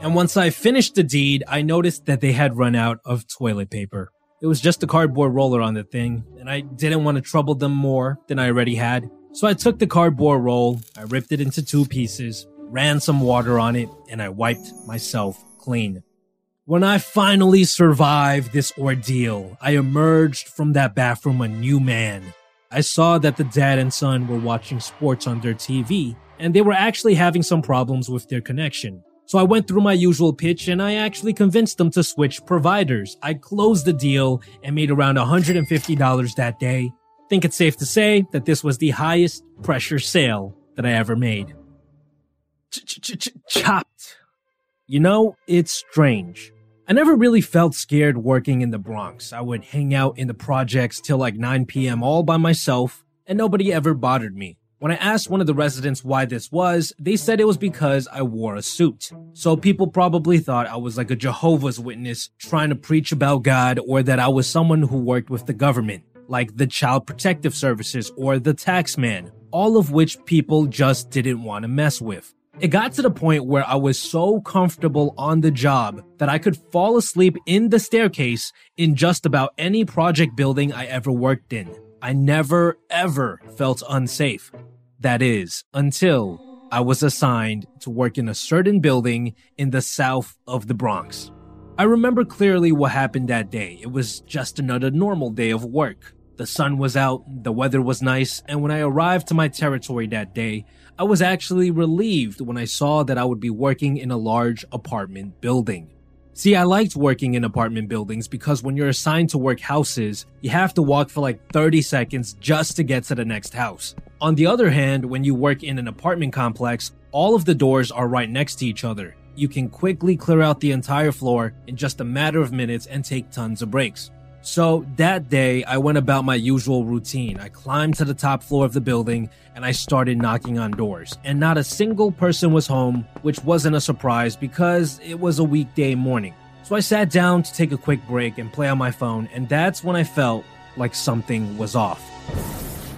And 0.01 0.15
once 0.15 0.37
I 0.37 0.51
finished 0.51 0.95
the 0.97 1.03
deed, 1.03 1.45
I 1.49 1.63
noticed 1.63 2.07
that 2.07 2.21
they 2.21 2.33
had 2.33 2.57
run 2.57 2.75
out 2.75 2.99
of 3.05 3.27
toilet 3.29 3.71
paper. 3.71 4.11
It 4.43 4.47
was 4.47 4.61
just 4.61 4.83
a 4.83 4.87
cardboard 4.87 5.35
roller 5.35 5.61
on 5.61 5.75
the 5.75 5.83
thing, 5.83 6.25
and 6.39 6.49
I 6.51 6.61
didn't 6.61 7.05
want 7.05 7.17
to 7.17 7.21
trouble 7.21 7.55
them 7.55 7.73
more 7.73 8.19
than 8.29 8.39
I 8.39 8.49
already 8.49 8.77
had. 8.77 9.09
So 9.33 9.47
I 9.47 9.55
took 9.55 9.79
the 9.79 9.87
cardboard 9.87 10.43
roll, 10.43 10.81
I 10.97 11.03
ripped 11.03 11.33
it 11.33 11.41
into 11.41 11.65
two 11.65 11.85
pieces, 11.85 12.47
ran 12.71 13.01
some 13.01 13.21
water 13.21 13.59
on 13.59 13.77
it, 13.77 13.89
and 14.09 14.23
I 14.23 14.29
wiped 14.29 14.73
myself 14.87 15.43
clean. 15.59 16.03
When 16.65 16.85
I 16.85 16.99
finally 16.99 17.65
survived 17.65 18.53
this 18.53 18.73
ordeal, 18.79 19.57
I 19.61 19.73
emerged 19.73 20.49
from 20.49 20.75
that 20.75 20.95
bathroom 20.95 21.41
a 21.41 21.49
new 21.49 21.81
man. 21.81 22.35
I 22.71 22.83
saw 22.83 23.17
that 23.19 23.39
the 23.39 23.45
dad 23.45 23.79
and 23.79 23.93
son 23.93 24.29
were 24.29 24.39
watching 24.39 24.79
sports 24.79 25.27
on 25.27 25.41
their 25.41 25.55
TV, 25.55 26.15
and 26.39 26.53
they 26.53 26.61
were 26.61 26.73
actually 26.73 27.15
having 27.15 27.43
some 27.43 27.63
problems 27.63 28.11
with 28.11 28.29
their 28.29 28.43
connection. 28.43 29.03
So 29.25 29.39
I 29.39 29.43
went 29.43 29.69
through 29.69 29.83
my 29.83 29.93
usual 29.93 30.33
pitch 30.33 30.69
and 30.69 30.83
I 30.83 30.95
actually 30.95 31.35
convinced 31.35 31.77
them 31.77 31.91
to 31.91 32.03
switch 32.03 32.45
providers. 32.47 33.19
I 33.23 33.35
closed 33.35 33.85
the 33.85 33.93
deal 33.93 34.41
and 34.63 34.75
made 34.75 34.91
around 34.91 35.17
$150 35.17 36.35
that 36.37 36.59
day. 36.59 36.91
Think 37.29 37.45
it's 37.45 37.57
safe 37.57 37.77
to 37.77 37.85
say 37.85 38.25
that 38.33 38.47
this 38.47 38.65
was 38.65 38.79
the 38.79 38.89
highest 38.89 39.45
pressure 39.63 39.99
sale 39.99 40.57
that 40.77 40.87
I 40.87 40.93
ever 40.93 41.15
made. 41.15 41.55
Chopped. 43.49 44.17
You 44.87 45.01
know, 45.01 45.37
it's 45.47 45.73
strange. 45.73 46.53
I 46.89 46.95
never 46.95 47.15
really 47.15 47.43
felt 47.43 47.75
scared 47.75 48.17
working 48.19 48.63
in 48.63 48.71
the 48.71 48.79
Bronx. 48.79 49.33
I 49.33 49.43
would 49.43 49.65
hang 49.65 49.93
out 49.93 50.19
in 50.19 50.27
the 50.27 50.35
projects 50.35 51.01
till 51.01 51.19
like 51.19 51.35
9 51.35 51.67
p.m. 51.67 52.03
all 52.03 52.23
by 52.23 52.39
myself, 52.39 53.05
and 53.27 53.37
nobody 53.37 53.73
ever 53.73 53.93
bothered 53.93 54.35
me. 54.35 54.57
When 54.79 54.93
I 54.93 54.95
asked 54.95 55.29
one 55.29 55.41
of 55.41 55.47
the 55.47 55.55
residents 55.55 56.05
why 56.05 56.25
this 56.25 56.53
was, 56.53 56.93
they 57.01 57.17
said 57.17 57.41
it 57.41 57.47
was 57.47 57.57
because 57.57 58.07
I 58.13 58.23
wore 58.23 58.55
a 58.55 58.63
suit. 58.63 59.11
So 59.33 59.57
people 59.57 59.89
probably 59.89 60.39
thought 60.39 60.69
I 60.69 60.77
was 60.77 60.97
like 60.97 61.11
a 61.11 61.17
Jehovah's 61.17 61.81
Witness 61.81 62.31
trying 62.39 62.69
to 62.69 62.77
preach 62.77 63.11
about 63.11 63.43
God 63.43 63.81
or 63.87 64.03
that 64.05 64.21
I 64.21 64.29
was 64.29 64.49
someone 64.49 64.83
who 64.83 64.99
worked 64.99 65.31
with 65.31 65.47
the 65.47 65.53
government, 65.53 66.05
like 66.29 66.57
the 66.57 66.67
Child 66.69 67.07
Protective 67.07 67.57
Services 67.57 68.13
or 68.17 68.39
the 68.39 68.55
taxman, 68.55 69.33
all 69.51 69.77
of 69.77 69.91
which 69.91 70.25
people 70.27 70.67
just 70.67 71.11
didn't 71.11 71.43
want 71.43 71.65
to 71.65 71.69
mess 71.69 72.01
with. 72.01 72.35
It 72.61 72.69
got 72.69 72.93
to 72.95 73.03
the 73.03 73.11
point 73.11 73.47
where 73.47 73.65
I 73.65 73.77
was 73.77 74.01
so 74.01 74.41
comfortable 74.41 75.15
on 75.17 75.43
the 75.43 75.51
job 75.53 76.03
that 76.19 76.29
I 76.29 76.39
could 76.39 76.57
fall 76.73 76.97
asleep 76.97 77.37
in 77.47 77.69
the 77.69 77.79
staircase 77.79 78.53
in 78.77 78.97
just 78.97 79.25
about 79.25 79.55
any 79.59 79.85
project 79.85 80.35
building 80.35 80.73
I 80.73 80.87
ever 80.87 81.13
worked 81.13 81.53
in. 81.53 81.73
I 82.03 82.15
never 82.15 82.77
ever 82.91 83.41
felt 83.57 83.85
unsafe. 83.89 84.51
That 84.99 85.23
is, 85.23 85.63
until 85.73 86.67
I 86.73 86.81
was 86.81 87.05
assigned 87.05 87.67
to 87.81 87.91
work 87.91 88.19
in 88.19 88.29
a 88.29 88.35
certain 88.35 88.81
building 88.81 89.37
in 89.57 89.71
the 89.71 89.81
south 89.81 90.37
of 90.49 90.67
the 90.67 90.75
Bronx. 90.75 91.31
I 91.79 91.85
remember 91.85 92.25
clearly 92.25 92.73
what 92.73 92.91
happened 92.91 93.29
that 93.29 93.53
day. 93.53 93.79
It 93.81 93.93
was 93.93 94.19
just 94.23 94.59
another 94.59 94.91
normal 94.91 95.31
day 95.31 95.51
of 95.51 95.65
work. 95.65 96.13
The 96.39 96.47
sun 96.47 96.79
was 96.79 96.97
out, 96.97 97.25
the 97.43 97.51
weather 97.51 97.83
was 97.83 98.01
nice, 98.01 98.45
and 98.47 98.63
when 98.63 98.71
I 98.71 98.79
arrived 98.79 99.27
to 99.27 99.35
my 99.35 99.49
territory 99.49 100.07
that 100.07 100.37
day, 100.37 100.67
I 100.97 101.03
was 101.03 101.21
actually 101.21 101.73
relieved 101.73 102.41
when 102.41 102.57
I 102.57 102.65
saw 102.65 103.03
that 103.03 103.19
I 103.19 103.25
would 103.25 103.41
be 103.41 103.51
working 103.51 103.97
in 103.97 104.13
a 104.13 104.17
large 104.17 104.65
apartment 104.71 105.41
building. 105.41 105.91
See, 106.35 106.55
I 106.55 106.63
liked 106.63 106.95
working 106.95 107.35
in 107.35 107.43
apartment 107.43 107.89
buildings 107.89 108.29
because 108.29 108.63
when 108.63 108.77
you're 108.77 108.89
assigned 108.89 109.31
to 109.31 109.39
work 109.39 109.59
houses, 109.59 110.27
you 110.41 110.51
have 110.51 110.73
to 110.75 110.83
walk 110.83 111.11
for 111.11 111.23
like 111.23 111.45
30 111.53 111.83
seconds 111.83 112.35
just 112.35 112.77
to 112.77 112.85
get 112.85 113.03
to 113.05 113.17
the 113.17 113.25
next 113.25 113.53
house. 113.53 113.97
On 114.21 114.37
the 114.37 114.47
other 114.47 114.71
hand, 114.71 115.05
when 115.05 115.25
you 115.25 115.35
work 115.35 115.65
in 115.65 115.77
an 115.81 115.89
apartment 115.89 116.33
complex, 116.33 116.93
all 117.11 117.35
of 117.35 117.47
the 117.47 117.55
doors 117.57 117.91
are 117.91 118.07
right 118.07 118.31
next 118.31 118.61
to 118.61 118.67
each 118.67 118.85
other. 118.85 119.17
You 119.35 119.49
can 119.49 119.69
quickly 119.69 120.17
clear 120.17 120.43
out 120.43 120.61
the 120.61 120.71
entire 120.71 121.11
floor 121.11 121.55
in 121.67 121.75
just 121.75 122.01
a 122.01 122.05
matter 122.05 122.41
of 122.41 122.53
minutes 122.53 122.87
and 122.87 123.05
take 123.05 123.33
tons 123.33 123.61
of 123.61 123.73
breaks. 123.73 124.13
So 124.49 124.87
that 124.97 125.29
day, 125.29 125.63
I 125.65 125.77
went 125.77 125.99
about 125.99 126.25
my 126.25 126.35
usual 126.35 126.87
routine. 126.87 127.39
I 127.39 127.51
climbed 127.51 127.97
to 127.97 128.07
the 128.07 128.15
top 128.15 128.43
floor 128.43 128.65
of 128.65 128.73
the 128.73 128.81
building 128.81 129.29
and 129.55 129.63
I 129.63 129.73
started 129.73 130.17
knocking 130.17 130.59
on 130.59 130.71
doors. 130.71 131.19
And 131.23 131.39
not 131.39 131.59
a 131.59 131.63
single 131.63 132.13
person 132.13 132.55
was 132.55 132.67
home, 132.67 133.07
which 133.21 133.45
wasn't 133.45 133.77
a 133.77 133.81
surprise 133.81 134.37
because 134.37 135.01
it 135.05 135.21
was 135.21 135.39
a 135.39 135.45
weekday 135.45 135.95
morning. 135.95 136.33
So 136.63 136.75
I 136.77 136.81
sat 136.81 137.11
down 137.11 137.43
to 137.43 137.53
take 137.53 137.73
a 137.73 137.77
quick 137.77 138.01
break 138.09 138.39
and 138.39 138.51
play 138.51 138.69
on 138.69 138.79
my 138.79 138.91
phone, 138.91 139.29
and 139.35 139.47
that's 139.51 139.85
when 139.85 139.97
I 139.97 140.05
felt 140.05 140.47
like 140.79 140.95
something 140.95 141.59
was 141.59 141.77
off. 141.77 142.03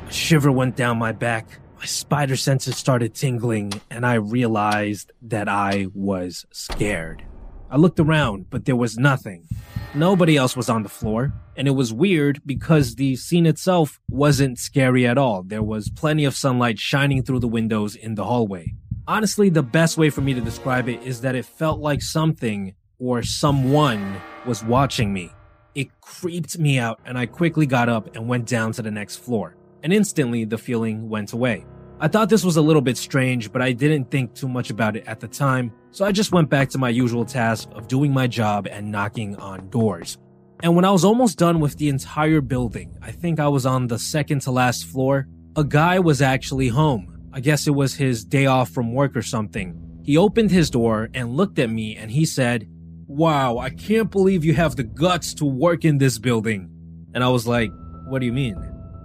A 0.09 0.13
shiver 0.13 0.53
went 0.53 0.77
down 0.77 0.99
my 0.99 1.11
back. 1.11 1.59
My 1.79 1.85
spider 1.85 2.37
senses 2.37 2.77
started 2.77 3.13
tingling, 3.13 3.73
and 3.91 4.07
I 4.07 4.15
realized 4.15 5.11
that 5.23 5.49
I 5.49 5.89
was 5.95 6.47
scared. 6.53 7.25
I 7.71 7.77
looked 7.77 8.01
around, 8.01 8.51
but 8.51 8.65
there 8.65 8.77
was 8.77 8.99
nothing. 8.99 9.47
Nobody 9.95 10.37
else 10.37 10.57
was 10.57 10.69
on 10.69 10.83
the 10.83 10.89
floor, 10.89 11.33
and 11.57 11.69
it 11.69 11.73
was 11.73 11.93
weird 11.93 12.41
because 12.45 12.97
the 12.97 13.17
scene 13.17 13.47
itself 13.47 14.01
wasn't 14.09 14.59
scary 14.59 15.07
at 15.07 15.19
all. 15.19 15.43
There 15.43 15.63
was 15.63 15.91
plenty 15.91 16.25
of 16.25 16.35
sunlight 16.35 16.79
shining 16.79 17.23
through 17.23 17.41
the 17.41 17.49
windows 17.49 17.95
in 17.95 18.15
the 18.15 18.25
hallway. 18.25 18.75
Honestly, 19.07 19.49
the 19.49 19.63
best 19.63 19.97
way 19.97 20.11
for 20.11 20.21
me 20.21 20.35
to 20.35 20.41
describe 20.41 20.89
it 20.89 21.03
is 21.03 21.21
that 21.23 21.35
it 21.35 21.45
felt 21.45 21.81
like 21.81 22.03
something 22.03 22.75
or 22.99 23.23
someone 23.23 24.21
was 24.45 24.63
watching 24.65 25.13
me. 25.13 25.33
It 25.75 26.01
creeped 26.01 26.59
me 26.59 26.79
out, 26.79 27.01
and 27.05 27.17
I 27.17 27.27
quickly 27.27 27.67
got 27.67 27.89
up 27.89 28.15
and 28.15 28.29
went 28.29 28.47
down 28.47 28.73
to 28.73 28.83
the 28.83 28.91
next 28.91 29.17
floor 29.17 29.57
and 29.83 29.93
instantly 29.93 30.45
the 30.45 30.59
feeling 30.59 31.09
went 31.09 31.33
away. 31.33 31.65
I 32.01 32.09
thought 32.09 32.29
this 32.29 32.45
was 32.45 32.57
a 32.57 32.63
little 32.63 32.83
bit 32.83 32.97
strange, 32.97 33.53
but 33.53 33.61
I 33.61 33.73
didn't 33.73 34.11
think 34.11 34.35
too 34.35 34.49
much 34.49 34.71
about 34.71 34.97
it 34.97 35.05
at 35.07 35.21
the 35.21 35.29
time, 35.29 35.73
so 35.93 36.05
I 36.05 36.13
just 36.13 36.33
went 36.33 36.49
back 36.49 36.71
to 36.71 36.79
my 36.79 36.89
usual 36.89 37.25
task 37.25 37.69
of 37.73 37.89
doing 37.89 38.13
my 38.13 38.27
job 38.27 38.69
and 38.71 38.93
knocking 38.93 39.37
on 39.37 39.69
doors. 39.71 40.19
And 40.63 40.77
when 40.77 40.85
I 40.85 40.91
was 40.91 41.05
almost 41.05 41.39
done 41.39 41.59
with 41.59 41.77
the 41.79 41.89
entire 41.89 42.41
building, 42.41 42.97
I 43.03 43.13
think 43.13 43.41
I 43.41 43.49
was 43.49 43.67
on 43.67 43.87
the 43.87 43.99
second 43.99 44.43
to 44.43 44.51
last 44.51 44.85
floor, 44.85 45.27
a 45.57 45.65
guy 45.65 45.99
was 45.99 46.23
actually 46.23 46.69
home. 46.69 47.31
I 47.33 47.41
guess 47.41 47.67
it 47.67 47.75
was 47.75 47.95
his 47.95 48.25
day 48.25 48.47
off 48.47 48.71
from 48.71 48.93
work 48.93 49.17
or 49.17 49.23
something. 49.23 49.75
He 50.05 50.17
opened 50.17 50.51
his 50.51 50.71
door 50.71 51.09
and 51.15 51.37
looked 51.37 51.59
at 51.59 51.71
me 51.71 51.97
and 51.97 52.11
he 52.11 52.25
said, 52.25 52.69
Wow, 53.07 53.59
I 53.59 53.71
can't 53.71 54.11
believe 54.11 54.45
you 54.45 54.55
have 54.55 54.77
the 54.77 54.85
guts 54.85 55.35
to 55.35 55.45
work 55.45 55.85
in 55.85 55.99
this 55.99 56.19
building. 56.19 56.71
And 57.15 57.25
I 57.25 57.29
was 57.29 57.47
like, 57.47 57.73
What 58.07 58.21
do 58.21 58.27
you 58.27 58.33
mean? 58.33 58.57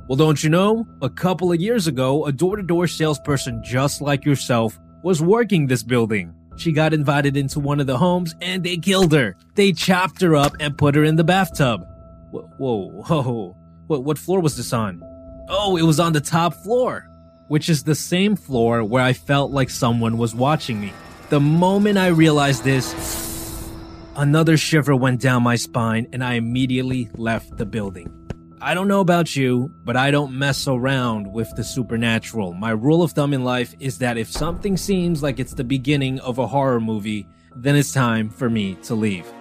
Well, 0.07 0.17
don't 0.17 0.43
you 0.43 0.49
know? 0.49 0.85
A 1.01 1.09
couple 1.09 1.51
of 1.51 1.59
years 1.59 1.87
ago, 1.87 2.25
a 2.25 2.31
door 2.31 2.57
to 2.57 2.63
door 2.63 2.85
salesperson 2.85 3.63
just 3.63 4.01
like 4.01 4.23
yourself 4.23 4.77
was 5.03 5.21
working 5.21 5.67
this 5.67 5.83
building. 5.83 6.33
She 6.57 6.71
got 6.71 6.93
invited 6.93 7.35
into 7.35 7.59
one 7.59 7.79
of 7.79 7.87
the 7.87 7.97
homes 7.97 8.35
and 8.41 8.63
they 8.63 8.77
killed 8.77 9.11
her. 9.13 9.35
They 9.55 9.71
chopped 9.71 10.21
her 10.21 10.35
up 10.35 10.55
and 10.59 10.77
put 10.77 10.95
her 10.95 11.03
in 11.03 11.15
the 11.15 11.23
bathtub. 11.23 11.85
Whoa, 12.31 12.89
whoa. 12.89 13.57
What, 13.87 14.03
what 14.03 14.17
floor 14.17 14.39
was 14.39 14.57
this 14.57 14.73
on? 14.73 15.01
Oh, 15.47 15.77
it 15.77 15.83
was 15.83 15.99
on 15.99 16.13
the 16.13 16.21
top 16.21 16.53
floor, 16.53 17.07
which 17.47 17.69
is 17.69 17.83
the 17.83 17.95
same 17.95 18.35
floor 18.35 18.83
where 18.83 19.03
I 19.03 19.13
felt 19.13 19.51
like 19.51 19.69
someone 19.69 20.17
was 20.17 20.33
watching 20.33 20.81
me. 20.81 20.91
The 21.29 21.39
moment 21.39 21.97
I 21.97 22.07
realized 22.07 22.63
this, 22.63 22.93
another 24.15 24.57
shiver 24.57 24.95
went 24.95 25.21
down 25.21 25.43
my 25.43 25.55
spine 25.55 26.07
and 26.13 26.23
I 26.23 26.33
immediately 26.33 27.09
left 27.15 27.57
the 27.57 27.65
building. 27.65 28.24
I 28.61 28.73
don't 28.73 28.87
know 28.87 29.01
about 29.01 29.35
you, 29.35 29.69
but 29.83 29.97
I 29.97 30.11
don't 30.11 30.37
mess 30.37 30.67
around 30.67 31.31
with 31.31 31.53
the 31.55 31.63
supernatural. 31.63 32.53
My 32.53 32.71
rule 32.71 33.03
of 33.03 33.11
thumb 33.11 33.33
in 33.33 33.43
life 33.43 33.75
is 33.79 33.97
that 33.97 34.17
if 34.17 34.31
something 34.31 34.77
seems 34.77 35.21
like 35.21 35.39
it's 35.39 35.53
the 35.53 35.63
beginning 35.63 36.19
of 36.21 36.37
a 36.37 36.47
horror 36.47 36.79
movie, 36.79 37.27
then 37.57 37.75
it's 37.75 37.91
time 37.91 38.29
for 38.29 38.49
me 38.49 38.75
to 38.83 38.95
leave. 38.95 39.31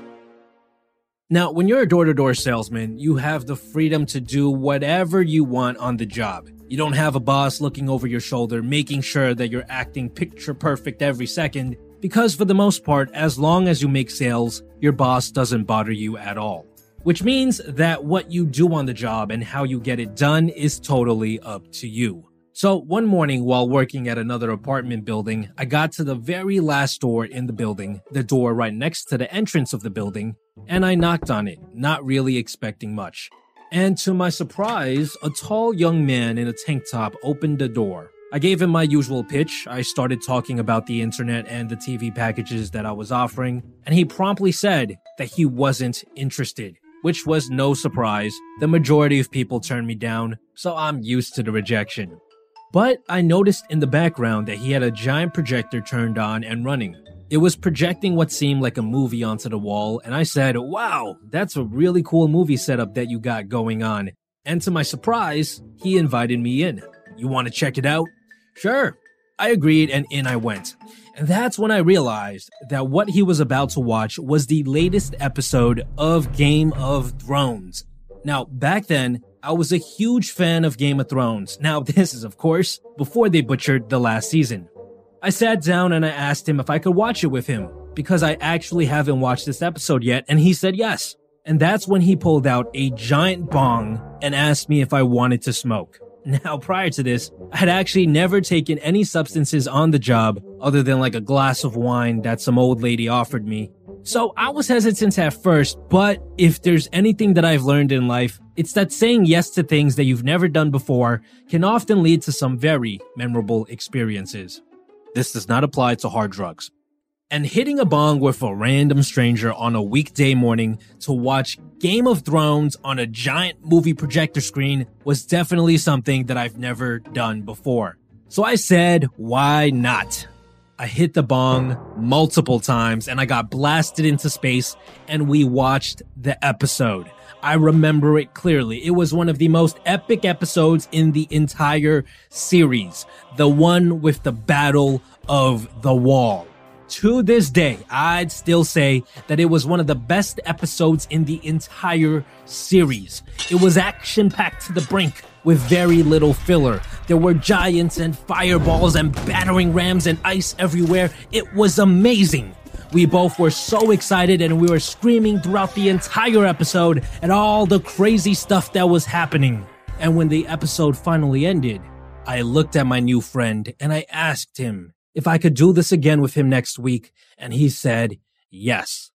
Now, 1.31 1.53
when 1.53 1.69
you're 1.69 1.83
a 1.83 1.89
door 1.89 2.05
to 2.05 2.13
door 2.13 2.35
salesman, 2.35 2.99
you 2.99 3.17
have 3.17 3.47
the 3.47 3.57
freedom 3.57 4.05
to 4.07 4.21
do 4.21 4.51
whatever 4.51 5.23
you 5.23 5.45
want 5.45 5.79
on 5.79 5.97
the 5.97 6.07
job. 6.07 6.49
You 6.69 6.77
don't 6.77 6.93
have 6.93 7.15
a 7.15 7.21
boss 7.21 7.61
looking 7.61 7.89
over 7.89 8.07
your 8.07 8.21
shoulder, 8.21 8.63
making 8.63 9.03
sure 9.03 9.33
that 9.35 9.49
you're 9.51 9.65
acting 9.69 10.11
picture 10.11 10.55
perfect 10.55 11.03
every 11.03 11.27
second, 11.27 11.77
Because 12.05 12.35
for 12.35 12.45
the 12.45 12.55
most 12.55 12.85
part, 12.85 13.11
as 13.15 13.39
long 13.39 13.67
as 13.67 13.81
you 13.81 13.89
make 13.89 14.11
sales, 14.11 14.63
your 14.79 14.93
boss 14.93 15.31
doesn't 15.31 15.65
bother 15.65 15.91
you 15.91 16.19
at 16.19 16.37
all. 16.37 16.67
Which 17.05 17.23
means 17.23 17.59
that 17.69 18.05
what 18.05 18.33
you 18.33 18.47
do 18.47 18.73
on 18.73 18.87
the 18.87 18.95
job 18.95 19.31
and 19.31 19.45
how 19.45 19.65
you 19.65 19.79
get 19.79 20.01
it 20.01 20.17
done 20.17 20.49
is 20.49 20.81
totally 20.81 21.39
up 21.41 21.71
to 21.73 21.87
you. 21.87 22.31
So 22.55 22.77
one 22.77 23.05
morning 23.05 23.45
while 23.45 23.69
working 23.69 24.09
at 24.09 24.17
another 24.17 24.51
apartment 24.51 25.05
building, 25.05 25.51
I 25.59 25.67
got 25.67 25.93
to 25.93 26.05
the 26.05 26.15
very 26.15 26.61
last 26.61 27.03
door 27.03 27.27
in 27.27 27.47
the 27.47 27.53
building, 27.53 28.01
the 28.13 28.23
door 28.23 28.55
right 28.55 28.73
next 28.73 29.05
to 29.07 29.19
the 29.19 29.31
entrance 29.31 29.75
of 29.75 29.83
the 29.83 29.91
building, 29.91 30.37
and 30.67 30.87
I 30.87 30.95
knocked 30.95 31.31
on 31.31 31.47
it, 31.47 31.59
not 31.75 32.03
really 32.05 32.39
expecting 32.39 32.95
much. 32.95 33.29
And 33.71 33.99
to 33.99 34.15
my 34.15 34.31
surprise, 34.31 35.15
a 35.23 35.29
tall 35.29 35.75
young 35.75 36.07
man 36.07 36.39
in 36.39 36.49
a 36.49 36.55
tank 36.55 36.85
top 36.91 37.17
opened 37.23 37.59
the 37.59 37.69
door. 37.69 38.13
I 38.33 38.39
gave 38.39 38.63
him 38.63 38.71
my 38.71 38.85
usual 38.85 39.23
pitch. 39.23 39.67
I 39.69 39.83
started 39.83 40.23
talking 40.23 40.59
about 40.59 40.87
the 40.87 41.03
internet 41.03 41.47
and 41.49 41.69
the 41.69 41.77
TV 41.77 42.15
packages 42.15 42.71
that 42.71 42.87
I 42.87 42.93
was 42.93 43.13
offering, 43.13 43.63
and 43.85 43.95
he 43.95 44.07
promptly 44.07 44.53
said 44.53 44.97
that 45.19 45.29
he 45.29 45.45
wasn't 45.45 46.03
interested, 46.17 46.79
which 47.05 47.27
was 47.27 47.51
no 47.51 47.75
surprise. 47.75 48.35
The 48.61 48.67
majority 48.67 49.21
of 49.21 49.31
people 49.31 49.61
turned 49.61 49.87
me 49.87 49.95
down, 49.95 50.39
so 50.55 50.75
I'm 50.75 51.03
used 51.03 51.35
to 51.35 51.43
the 51.43 51.53
rejection. 51.53 52.19
But 52.73 53.01
I 53.11 53.21
noticed 53.21 53.67
in 53.69 53.81
the 53.81 53.87
background 53.87 54.49
that 54.49 54.57
he 54.57 54.73
had 54.73 54.83
a 54.83 54.91
giant 54.91 55.35
projector 55.35 55.83
turned 55.83 56.17
on 56.17 56.45
and 56.45 56.65
running. 56.65 56.97
It 57.29 57.37
was 57.37 57.57
projecting 57.57 58.17
what 58.17 58.33
seemed 58.33 58.63
like 58.63 58.79
a 58.79 58.83
movie 58.83 59.23
onto 59.23 59.51
the 59.51 59.59
wall, 59.59 60.01
and 60.03 60.15
I 60.15 60.23
said, 60.23 60.57
Wow, 60.57 61.19
that's 61.29 61.57
a 61.57 61.65
really 61.65 62.03
cool 62.03 62.27
movie 62.27 62.57
setup 62.57 62.95
that 62.95 63.11
you 63.11 63.21
got 63.21 63.51
going 63.51 63.83
on. 63.83 64.13
And 64.47 64.63
to 64.63 64.71
my 64.71 64.83
surprise, 64.83 65.61
he 65.77 65.99
invited 65.99 66.41
me 66.41 66.63
in. 66.63 66.83
You 67.19 67.29
want 67.29 67.49
to 67.49 67.53
check 67.53 67.77
it 67.77 67.85
out? 67.85 68.09
Sure. 68.57 68.97
I 69.39 69.51
agreed, 69.51 69.91
and 69.91 70.07
in 70.11 70.27
I 70.27 70.37
went. 70.37 70.75
That's 71.21 71.59
when 71.59 71.71
I 71.71 71.79
realized 71.79 72.51
that 72.69 72.89
what 72.89 73.09
he 73.09 73.23
was 73.23 73.39
about 73.39 73.71
to 73.71 73.81
watch 73.81 74.19
was 74.19 74.47
the 74.47 74.65
latest 74.65 75.15
episode 75.21 75.87
of 75.97 76.37
Game 76.37 76.73
of 76.73 77.21
Thrones. 77.21 77.85
Now, 78.25 78.45
back 78.47 78.87
then, 78.87 79.23
I 79.41 79.53
was 79.53 79.73
a 79.73 79.77
huge 79.77 80.33
fan 80.33 80.65
of 80.65 80.77
Game 80.77 80.99
of 80.99 81.09
Thrones. 81.09 81.59
Now, 81.61 81.81
this 81.81 82.15
is, 82.15 82.25
of 82.25 82.37
course, 82.37 82.81
before 82.99 83.29
they 83.29 83.43
butchered 83.43 83.91
the 83.91 84.01
last 84.01 84.29
season. 84.29 84.69
I 85.23 85.31
sat 85.31 85.63
down 85.63 85.93
and 85.93 86.05
I 86.05 86.11
asked 86.11 86.49
him 86.49 86.59
if 86.59 86.69
I 86.69 86.81
could 86.81 86.97
watch 86.97 87.23
it 87.23 87.29
with 87.29 87.47
him, 87.47 87.71
because 87.95 88.23
I 88.23 88.35
actually 88.41 88.87
haven't 88.87 89.21
watched 89.21 89.47
this 89.47 89.63
episode 89.63 90.03
yet, 90.03 90.25
and 90.29 90.41
he 90.41 90.53
said 90.53 90.75
yes. 90.75 91.15
And 91.45 91.61
that's 91.61 91.87
when 91.87 92.01
he 92.01 92.17
pulled 92.17 92.47
out 92.47 92.71
a 92.75 92.91
giant 92.91 93.51
bong 93.51 94.19
and 94.21 94.35
asked 94.35 94.69
me 94.69 94.81
if 94.81 94.93
I 94.93 95.03
wanted 95.03 95.43
to 95.43 95.53
smoke. 95.53 96.01
Now, 96.27 96.57
prior 96.57 96.89
to 96.89 97.03
this, 97.03 97.31
I 97.53 97.59
had 97.59 97.69
actually 97.69 98.07
never 98.07 98.41
taken 98.41 98.79
any 98.79 99.05
substances 99.05 99.69
on 99.69 99.91
the 99.91 99.99
job 99.99 100.43
other 100.65 100.83
than 100.83 100.99
like 100.99 101.15
a 101.15 101.21
glass 101.21 101.63
of 101.63 101.77
wine 101.77 102.23
that 102.23 102.41
some 102.41 102.59
old 102.59 102.83
lady 102.83 103.07
offered 103.07 103.47
me. 103.47 103.71
So 104.03 104.33
I 104.37 104.49
was 104.49 104.67
hesitant 104.67 105.19
at 105.19 105.43
first, 105.43 105.79
but 105.91 106.23
if 106.39 106.63
there's 106.63 106.89
anything 106.93 107.35
that 107.35 107.45
I've 107.45 107.63
learned 107.63 107.93
in 107.93 108.09
life, 108.09 108.41
it's 108.57 108.73
that 108.73 108.91
saying 108.91 109.27
yes 109.27 109.51
to 109.51 109.63
things 109.63 109.97
that 109.97 110.05
you've 110.05 110.25
never 110.25 110.49
done 110.49 110.71
before 110.71 111.23
can 111.49 111.65
often 111.65 112.03
lead 112.03 112.23
to 112.23 112.33
some 112.33 112.59
very 112.59 112.99
memorable 113.17 113.67
experiences. 113.67 114.63
This 115.15 115.33
does 115.33 115.49
not 115.49 115.65
apply 115.65 115.97
to 115.97 116.09
hard 116.09 116.33
drugs. 116.33 116.71
And 117.31 117.47
hitting 117.47 117.79
a 117.79 117.85
bong 117.85 118.21
with 118.21 118.43
a 118.43 118.55
random 118.55 119.03
stranger 119.03 119.53
on 119.53 119.75
a 119.75 119.83
weekday 119.83 120.35
morning 120.35 120.79
to 121.01 121.13
watch 121.13 121.59
Game 121.79 122.07
of 122.07 122.23
Thrones 122.23 122.77
on 122.85 122.99
a 122.99 123.07
giant 123.07 123.65
movie 123.65 123.95
projector 123.95 124.41
screen 124.41 124.87
was 125.05 125.27
definitely 125.27 125.77
something 125.77 126.27
that 126.27 126.37
I've 126.37 126.59
never 126.59 127.01
done 127.01 127.43
before. 127.43 127.99
So 128.29 128.45
I 128.45 128.55
said, 128.55 129.05
why 129.17 129.71
not? 129.71 130.27
I 130.77 130.89
hit 130.89 131.15
the 131.15 131.23
bong 131.23 131.79
multiple 131.97 132.59
times 132.59 133.07
and 133.07 133.21
I 133.21 133.27
got 133.27 133.49
blasted 133.49 134.05
into 134.05 134.29
space 134.29 134.75
and 135.07 135.29
we 135.29 135.45
watched 135.45 136.03
the 136.17 136.45
episode. 136.45 137.09
I 137.43 137.55
remember 137.55 138.19
it 138.19 138.35
clearly. 138.35 138.85
It 138.85 138.91
was 138.91 139.15
one 139.15 139.29
of 139.29 139.39
the 139.39 139.47
most 139.47 139.79
epic 139.87 140.25
episodes 140.25 140.89
in 140.91 141.13
the 141.13 141.29
entire 141.31 142.05
series. 142.29 143.07
The 143.37 143.47
one 143.47 144.01
with 144.01 144.25
the 144.25 144.33
Battle 144.33 145.01
of 145.29 145.83
the 145.83 145.95
Wall. 145.95 146.45
To 146.89 147.23
this 147.23 147.51
day, 147.51 147.79
I'd 147.91 148.31
still 148.31 148.63
say 148.63 149.05
that 149.27 149.41
it 149.41 149.47
was 149.47 149.67
one 149.67 149.81
of 149.81 149.87
the 149.87 149.95
best 149.95 150.39
episodes 150.45 151.07
in 151.11 151.25
the 151.25 151.45
entire 151.47 152.25
series. 152.45 153.23
It 153.51 153.61
was 153.61 153.77
action 153.77 154.31
packed 154.31 154.67
to 154.67 154.73
the 154.73 154.83
brink 154.83 155.23
with 155.45 155.59
very 155.61 156.03
little 156.03 156.35
filler. 156.35 156.83
There 157.07 157.17
were 157.17 157.35
giants 157.35 157.99
and 157.99 158.17
fireballs 158.17 158.97
and 158.97 159.13
battering 159.27 159.73
rams 159.73 160.07
and 160.07 160.19
ice 160.25 160.55
everywhere. 160.59 161.11
It 161.33 161.53
was 161.55 161.79
amazing. 161.79 162.55
We 162.93 163.07
both 163.07 163.39
were 163.39 163.51
so 163.51 163.91
excited 163.91 164.41
and 164.41 164.61
we 164.61 164.69
were 164.69 164.79
screaming 164.79 165.41
throughout 165.41 165.75
the 165.75 165.89
entire 165.89 166.45
episode 166.45 167.05
at 167.23 167.31
all 167.31 167.67
the 167.67 167.81
crazy 167.81 168.35
stuff 168.35 168.73
that 168.75 168.89
was 168.89 169.05
happening. 169.05 169.67
And 169.99 170.17
when 170.17 170.29
the 170.29 170.47
episode 170.47 170.97
finally 170.97 171.47
ended, 171.47 171.81
I 172.27 172.43
looked 172.43 172.77
at 172.77 172.87
my 172.87 173.01
new 173.01 173.21
friend 173.21 173.73
and 173.81 173.93
I 173.93 174.07
asked 174.11 174.59
him 174.59 174.93
if 175.15 175.27
I 175.27 175.39
could 175.39 175.55
do 175.55 175.73
this 175.73 175.93
again 175.93 176.21
with 176.21 176.35
him 176.35 176.49
next 176.49 176.79
week, 176.79 177.13
and 177.39 177.53
he 177.53 177.69
said 177.69 178.19
yes. 178.51 179.11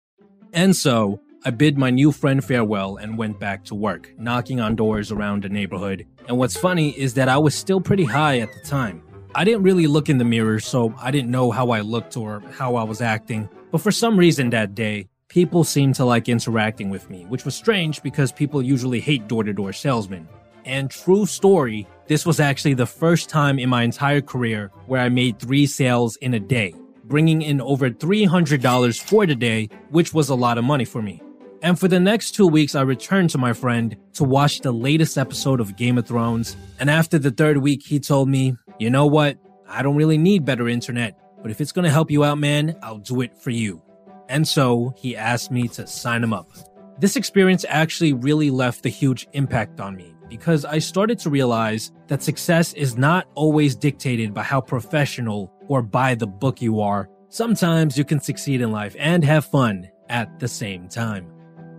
And 0.52 0.74
so, 0.74 1.20
I 1.42 1.50
bid 1.50 1.78
my 1.78 1.88
new 1.88 2.12
friend 2.12 2.44
farewell 2.44 2.96
and 2.96 3.16
went 3.16 3.40
back 3.40 3.64
to 3.66 3.74
work, 3.74 4.12
knocking 4.18 4.60
on 4.60 4.76
doors 4.76 5.10
around 5.10 5.42
the 5.42 5.48
neighborhood. 5.48 6.06
And 6.28 6.36
what's 6.36 6.56
funny 6.56 6.90
is 6.90 7.14
that 7.14 7.30
I 7.30 7.38
was 7.38 7.54
still 7.54 7.80
pretty 7.80 8.04
high 8.04 8.40
at 8.40 8.52
the 8.52 8.60
time. 8.60 9.02
I 9.34 9.44
didn't 9.44 9.62
really 9.62 9.86
look 9.86 10.10
in 10.10 10.18
the 10.18 10.24
mirror, 10.24 10.60
so 10.60 10.94
I 10.98 11.10
didn't 11.10 11.30
know 11.30 11.50
how 11.50 11.70
I 11.70 11.80
looked 11.80 12.16
or 12.16 12.42
how 12.50 12.74
I 12.74 12.82
was 12.82 13.00
acting. 13.00 13.48
But 13.70 13.80
for 13.80 13.90
some 13.92 14.18
reason 14.18 14.50
that 14.50 14.74
day, 14.74 15.08
people 15.28 15.64
seemed 15.64 15.94
to 15.94 16.04
like 16.04 16.28
interacting 16.28 16.90
with 16.90 17.08
me, 17.08 17.24
which 17.26 17.44
was 17.44 17.54
strange 17.54 18.02
because 18.02 18.32
people 18.32 18.60
usually 18.60 19.00
hate 19.00 19.28
door 19.28 19.44
to 19.44 19.52
door 19.52 19.72
salesmen. 19.72 20.28
And 20.66 20.90
true 20.90 21.24
story, 21.24 21.86
this 22.10 22.26
was 22.26 22.40
actually 22.40 22.74
the 22.74 22.86
first 22.86 23.28
time 23.28 23.56
in 23.56 23.68
my 23.68 23.84
entire 23.84 24.20
career 24.20 24.72
where 24.86 25.00
I 25.00 25.08
made 25.08 25.38
three 25.38 25.64
sales 25.64 26.16
in 26.16 26.34
a 26.34 26.40
day, 26.40 26.74
bringing 27.04 27.40
in 27.40 27.60
over 27.60 27.88
$300 27.88 29.00
for 29.00 29.26
the 29.26 29.36
day, 29.36 29.68
which 29.90 30.12
was 30.12 30.28
a 30.28 30.34
lot 30.34 30.58
of 30.58 30.64
money 30.64 30.84
for 30.84 31.00
me. 31.00 31.22
And 31.62 31.78
for 31.78 31.86
the 31.86 32.00
next 32.00 32.32
two 32.32 32.48
weeks, 32.48 32.74
I 32.74 32.80
returned 32.80 33.30
to 33.30 33.38
my 33.38 33.52
friend 33.52 33.96
to 34.14 34.24
watch 34.24 34.58
the 34.58 34.72
latest 34.72 35.18
episode 35.18 35.60
of 35.60 35.76
Game 35.76 35.98
of 35.98 36.08
Thrones. 36.08 36.56
And 36.80 36.90
after 36.90 37.16
the 37.16 37.30
third 37.30 37.58
week, 37.58 37.86
he 37.86 38.00
told 38.00 38.28
me, 38.28 38.56
you 38.80 38.90
know 38.90 39.06
what? 39.06 39.38
I 39.68 39.82
don't 39.82 39.94
really 39.94 40.18
need 40.18 40.44
better 40.44 40.68
internet. 40.68 41.16
But 41.42 41.52
if 41.52 41.60
it's 41.60 41.70
going 41.70 41.84
to 41.84 41.92
help 41.92 42.10
you 42.10 42.24
out, 42.24 42.38
man, 42.38 42.76
I'll 42.82 42.98
do 42.98 43.20
it 43.20 43.38
for 43.38 43.50
you. 43.50 43.84
And 44.28 44.48
so 44.48 44.94
he 44.96 45.16
asked 45.16 45.52
me 45.52 45.68
to 45.68 45.86
sign 45.86 46.24
him 46.24 46.32
up. 46.32 46.50
This 46.98 47.14
experience 47.14 47.64
actually 47.68 48.14
really 48.14 48.50
left 48.50 48.84
a 48.84 48.88
huge 48.88 49.28
impact 49.32 49.78
on 49.78 49.94
me 49.94 50.12
because 50.30 50.64
I 50.64 50.78
started 50.78 51.18
to 51.18 51.30
realize 51.30 51.92
that 52.06 52.22
success 52.22 52.72
is 52.72 52.96
not 52.96 53.26
always 53.34 53.74
dictated 53.74 54.32
by 54.32 54.44
how 54.44 54.60
professional 54.62 55.52
or 55.68 55.82
by 55.82 56.14
the 56.14 56.26
book 56.26 56.62
you 56.62 56.80
are. 56.80 57.10
Sometimes 57.28 57.98
you 57.98 58.04
can 58.04 58.20
succeed 58.20 58.62
in 58.62 58.70
life 58.70 58.96
and 58.98 59.22
have 59.24 59.44
fun 59.44 59.90
at 60.08 60.38
the 60.38 60.48
same 60.48 60.88
time. 60.88 61.30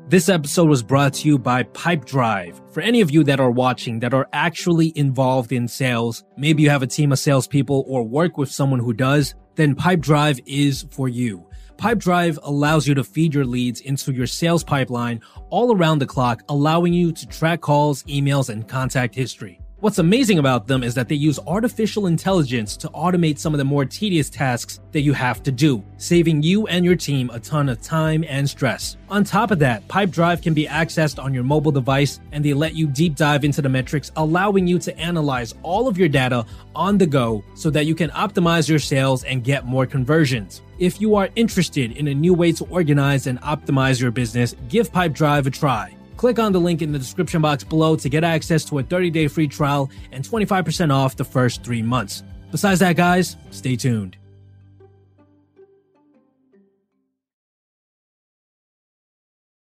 This 0.08 0.27
episode 0.27 0.67
was 0.67 0.84
brought 0.84 1.13
to 1.15 1.27
you 1.27 1.39
by 1.39 1.63
Pipedrive. 1.63 2.74
For 2.74 2.81
any 2.81 3.00
of 3.00 3.12
you 3.12 3.24
that 3.24 3.39
are 3.39 3.51
watching 3.51 4.00
that 4.01 4.13
are 4.13 4.27
actually 4.34 4.91
involved 4.98 5.53
in 5.53 5.70
sales, 5.70 6.25
maybe 6.36 6.63
you 6.63 6.70
have 6.70 6.84
a 6.84 6.88
team 6.88 7.13
of 7.13 7.20
salespeople 7.20 7.86
or 7.88 8.03
work 8.03 8.38
with 8.38 8.51
someone 8.51 8.79
who 8.79 8.93
does, 8.93 9.36
then 9.55 9.75
Pipedrive 9.75 10.41
is 10.46 10.86
for 10.91 11.08
you. 11.08 11.48
Pipedrive 11.81 12.38
allows 12.43 12.88
you 12.88 12.93
to 12.93 13.03
feed 13.03 13.33
your 13.33 13.43
leads 13.43 13.81
into 13.81 14.11
your 14.11 14.27
sales 14.27 14.63
pipeline 14.63 15.19
all 15.50 15.75
around 15.75 15.97
the 15.97 16.05
clock, 16.05 16.43
allowing 16.47 16.93
you 16.93 17.11
to 17.11 17.25
track 17.25 17.61
calls, 17.61 18.03
emails, 18.03 18.50
and 18.50 18.67
contact 18.67 19.15
history. 19.15 19.60
What's 19.81 19.97
amazing 19.97 20.38
about 20.38 20.67
them 20.67 20.83
is 20.83 20.93
that 20.93 21.09
they 21.09 21.15
use 21.15 21.39
artificial 21.47 22.05
intelligence 22.05 22.77
to 22.77 22.89
automate 22.89 23.39
some 23.39 23.51
of 23.55 23.57
the 23.57 23.63
more 23.63 23.83
tedious 23.83 24.29
tasks 24.29 24.79
that 24.91 25.01
you 25.01 25.11
have 25.13 25.41
to 25.41 25.51
do, 25.51 25.83
saving 25.97 26.43
you 26.43 26.67
and 26.67 26.85
your 26.85 26.95
team 26.95 27.31
a 27.33 27.39
ton 27.39 27.67
of 27.67 27.81
time 27.81 28.23
and 28.27 28.47
stress. 28.47 28.95
On 29.09 29.23
top 29.23 29.50
of 29.50 29.57
that, 29.57 29.88
Pipedrive 29.88 30.43
can 30.43 30.53
be 30.53 30.67
accessed 30.67 31.17
on 31.17 31.33
your 31.33 31.43
mobile 31.43 31.71
device 31.71 32.19
and 32.31 32.45
they 32.45 32.53
let 32.53 32.75
you 32.75 32.85
deep 32.85 33.15
dive 33.15 33.43
into 33.43 33.63
the 33.63 33.69
metrics, 33.69 34.11
allowing 34.17 34.67
you 34.67 34.77
to 34.77 34.95
analyze 35.00 35.55
all 35.63 35.88
of 35.88 35.97
your 35.97 36.09
data 36.09 36.45
on 36.75 37.00
the 37.00 37.07
go 37.07 37.43
so 37.55 37.71
that 37.71 37.88
you 37.88 37.95
can 37.95 38.11
optimize 38.11 38.69
your 38.69 38.77
sales 38.77 39.23
and 39.23 39.43
get 39.43 39.65
more 39.65 39.88
conversions. 39.88 40.61
If 40.77 41.01
you 41.01 41.15
are 41.15 41.29
interested 41.35 41.93
in 41.93 42.07
a 42.07 42.13
new 42.13 42.35
way 42.35 42.51
to 42.51 42.65
organize 42.65 43.25
and 43.25 43.41
optimize 43.41 44.00
your 44.00 44.11
business, 44.11 44.55
give 44.69 44.91
Pipedrive 44.91 45.47
a 45.47 45.50
try. 45.50 45.97
Click 46.21 46.37
on 46.37 46.51
the 46.51 46.59
link 46.59 46.83
in 46.83 46.91
the 46.91 46.99
description 46.99 47.41
box 47.41 47.63
below 47.63 47.95
to 47.95 48.07
get 48.07 48.23
access 48.23 48.63
to 48.65 48.77
a 48.77 48.83
30 48.83 49.09
day 49.09 49.27
free 49.27 49.47
trial 49.47 49.89
and 50.11 50.23
25% 50.23 50.93
off 50.93 51.15
the 51.15 51.25
first 51.25 51.63
three 51.63 51.81
months. 51.81 52.21
Besides 52.51 52.79
that, 52.81 52.95
guys, 52.95 53.37
stay 53.49 53.75
tuned. 53.75 54.17